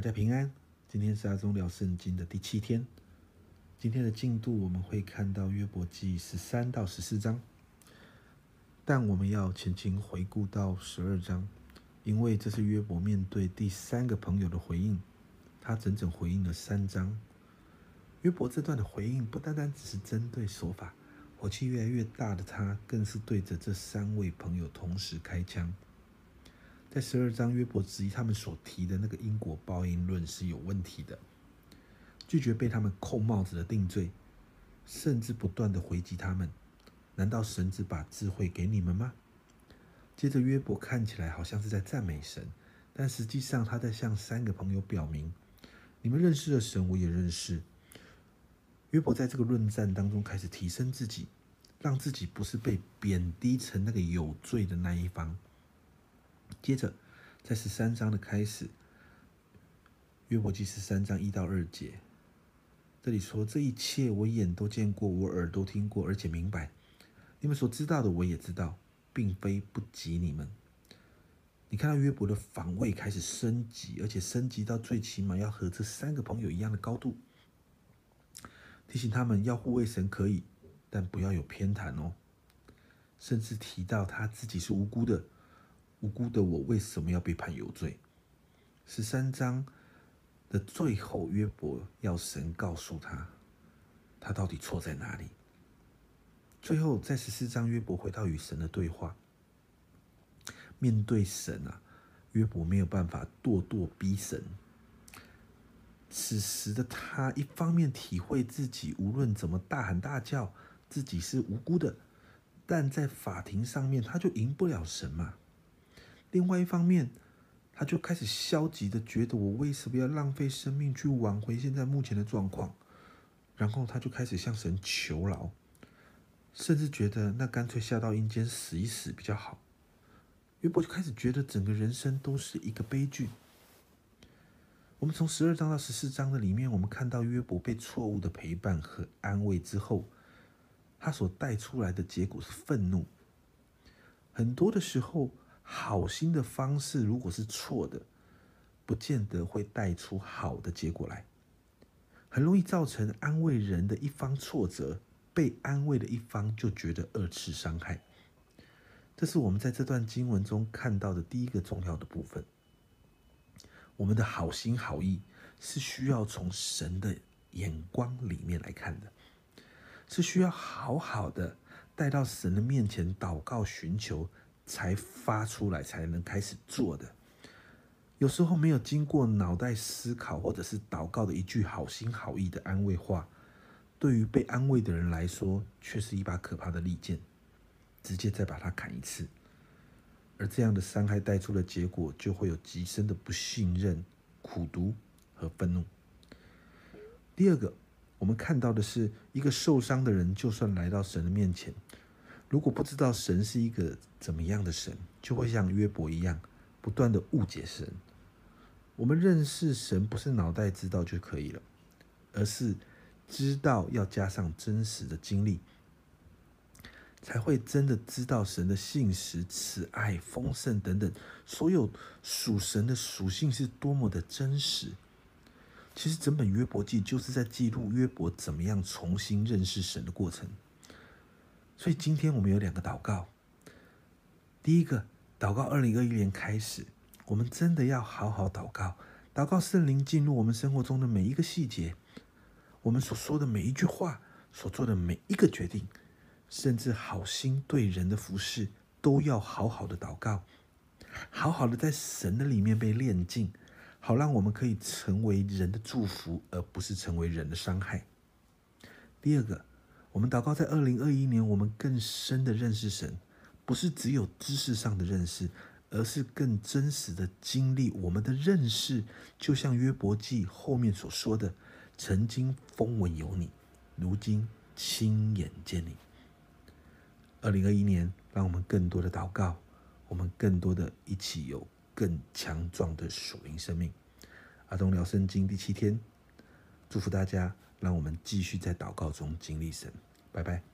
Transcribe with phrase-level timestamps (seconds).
[0.00, 0.50] 大家平安。
[0.88, 2.86] 今天是阿忠聊圣经的第七天。
[3.78, 7.38] 今天的进度我们会看到约伯记十三到十四章，
[8.86, 11.46] 但我们要前情回顾到十二章，
[12.02, 14.98] 因为这是约伯面对第三个朋友的回应。
[15.60, 17.14] 他整整回应了三章。
[18.22, 20.94] 约伯这段的回应不单单只是针对手法，
[21.36, 25.70] 火气越来越大的他，更是对着这三位朋友同时开枪。
[26.90, 31.16] 在十二章，约伯质疑他们所提的那个因果报应论是有问题的，
[32.26, 34.10] 拒绝被他们扣帽子的定罪，
[34.84, 36.50] 甚至不断的回击他们。
[37.14, 39.12] 难道神只把智慧给你们吗？
[40.16, 42.50] 接着，约伯看起来好像是在赞美神，
[42.92, 45.32] 但实际上他在向三个朋友表明：
[46.02, 47.62] 你们认识的神，我也认识。
[48.90, 51.28] 约伯在这个论战当中开始提升自己，
[51.80, 55.38] 让自己不是被贬低成那个有罪的那一方。
[56.62, 56.92] 接着，
[57.42, 58.68] 在十三章的开始，
[60.28, 62.00] 约伯记十三章一到二节，
[63.02, 66.70] 这里说：“这一切我眼都见过，我耳都听过，而且明白。
[67.40, 68.78] 你们所知道的，我也知道，
[69.14, 70.50] 并非不及你们。”
[71.70, 77.16] 你看到约伯的防卫开始升级，而且升级到最起码要和这三个朋友一样的高度，
[78.86, 80.42] 提醒他们要护卫神可以，
[80.90, 82.12] 但不要有偏袒哦。
[83.18, 85.24] 甚至提到他自己是无辜的。
[86.00, 87.98] 无辜的我为什么要被判有罪？
[88.86, 89.64] 十三章
[90.48, 93.28] 的最后，约伯要神告诉他，
[94.18, 95.26] 他到底错在哪里。
[96.62, 99.14] 最后，在十四章，约伯回到与神的对话，
[100.78, 101.80] 面对神啊，
[102.32, 104.42] 约伯没有办法咄咄逼神。
[106.08, 110.52] 此时的他，一方面体会自己无论怎么大喊大叫，
[110.88, 111.94] 自己是无辜的，
[112.66, 115.34] 但在法庭上面，他就赢不了神嘛。
[116.32, 117.10] 另外一方面，
[117.72, 122.74] 他就开始消极的觉得我为什么要浪费生命去挽回现在目前的状况？
[123.56, 125.50] 然后他就开始向神求饶，
[126.52, 129.58] 甚至觉得那干脆下到阴间死一死比较好。
[130.60, 133.28] 约伯就开始觉得整个人生都是一个悲剧。
[135.00, 140.08] 我们从十二章到十四章的里面，我们看到约伯被错误的陪伴和安慰之后，
[140.98, 143.06] 他所带出来的结果是愤怒。
[144.32, 145.30] 很多的时候。
[145.72, 148.02] 好心的方式如果是错的，
[148.84, 151.24] 不见得会带出好的结果来，
[152.28, 155.00] 很容易造成安慰人的一方挫折，
[155.32, 158.02] 被安慰的一方就觉得二次伤害。
[159.16, 162.44] 这是我们在这段经文中看到的第一个重要的部分。
[163.96, 165.22] 我们的好心好意
[165.60, 167.16] 是需要从神的
[167.52, 169.12] 眼光里面来看的，
[170.08, 171.56] 是需要好好的
[171.94, 174.28] 带到神的面前祷告寻求。
[174.70, 177.04] 才发出来，才能开始做的。
[178.18, 183.26] 有时候没有经过脑袋思考，或者是祷告的一句好心好意的安慰话，
[183.98, 187.18] 对于被安慰的人来说，却是一把可怕的利剑，
[188.00, 189.26] 直接再把它砍一次。
[190.38, 194.04] 而这样的伤害带出的结果，就会有极深的不信任、
[194.40, 194.94] 苦读
[195.34, 195.82] 和愤怒。
[197.34, 197.74] 第二个，
[198.18, 201.74] 我们看到的是一个受伤的人，就算来到神的面前。
[202.50, 206.38] 如果不知道神是一个怎么样的神，就会像约伯一样，
[206.82, 207.88] 不断的误解神。
[208.96, 211.62] 我们认识神不是脑袋知道就可以了，
[212.32, 212.74] 而是
[213.28, 215.60] 知道要加上真实的经历，
[217.22, 221.10] 才会真的知道神的信实、慈爱、丰盛等等，
[221.46, 221.88] 所有
[222.20, 224.90] 属神的属性是多么的真实。
[225.94, 230.48] 其实整本约伯记就是在记录约伯怎么样重新认识神的过程。
[231.80, 233.26] 所以今天我们有两个祷告。
[234.62, 235.06] 第一个
[235.38, 236.86] 祷告，二零二一年开始，
[237.24, 238.98] 我们真的要好好祷告，
[239.34, 241.94] 祷告圣灵进入我们生活中的每一个细节，
[242.82, 244.20] 我们所说的每一句话，
[244.52, 245.88] 所做的每一个决定，
[246.50, 248.68] 甚至好心对人的服侍，
[249.00, 250.42] 都要好好的祷告，
[251.30, 253.50] 好好的在神的里面被炼净，
[254.00, 258.04] 好让我们可以成为人的祝福，而不是成为人的伤害。
[259.22, 259.64] 第二个。
[260.12, 263.16] 我们祷告，在二零二一年，我们更深的认识神，
[263.64, 265.48] 不是只有知识上的认识，
[265.88, 267.92] 而是更真实的经历。
[267.92, 269.04] 我们的认识，
[269.38, 271.54] 就像约伯记后面所说的
[271.96, 273.50] ：“曾经风闻有你，
[273.94, 275.94] 如今亲眼见你。”
[277.40, 279.56] 二零二一年，让我们更多的祷告，
[280.08, 281.64] 我们更多的一起有
[281.94, 283.92] 更强壮的属灵生命。
[284.70, 286.00] 阿东聊圣经第七天，
[286.88, 287.54] 祝福大家。
[287.80, 289.92] 让我们继续在祷告中经历神，
[290.30, 290.69] 拜拜。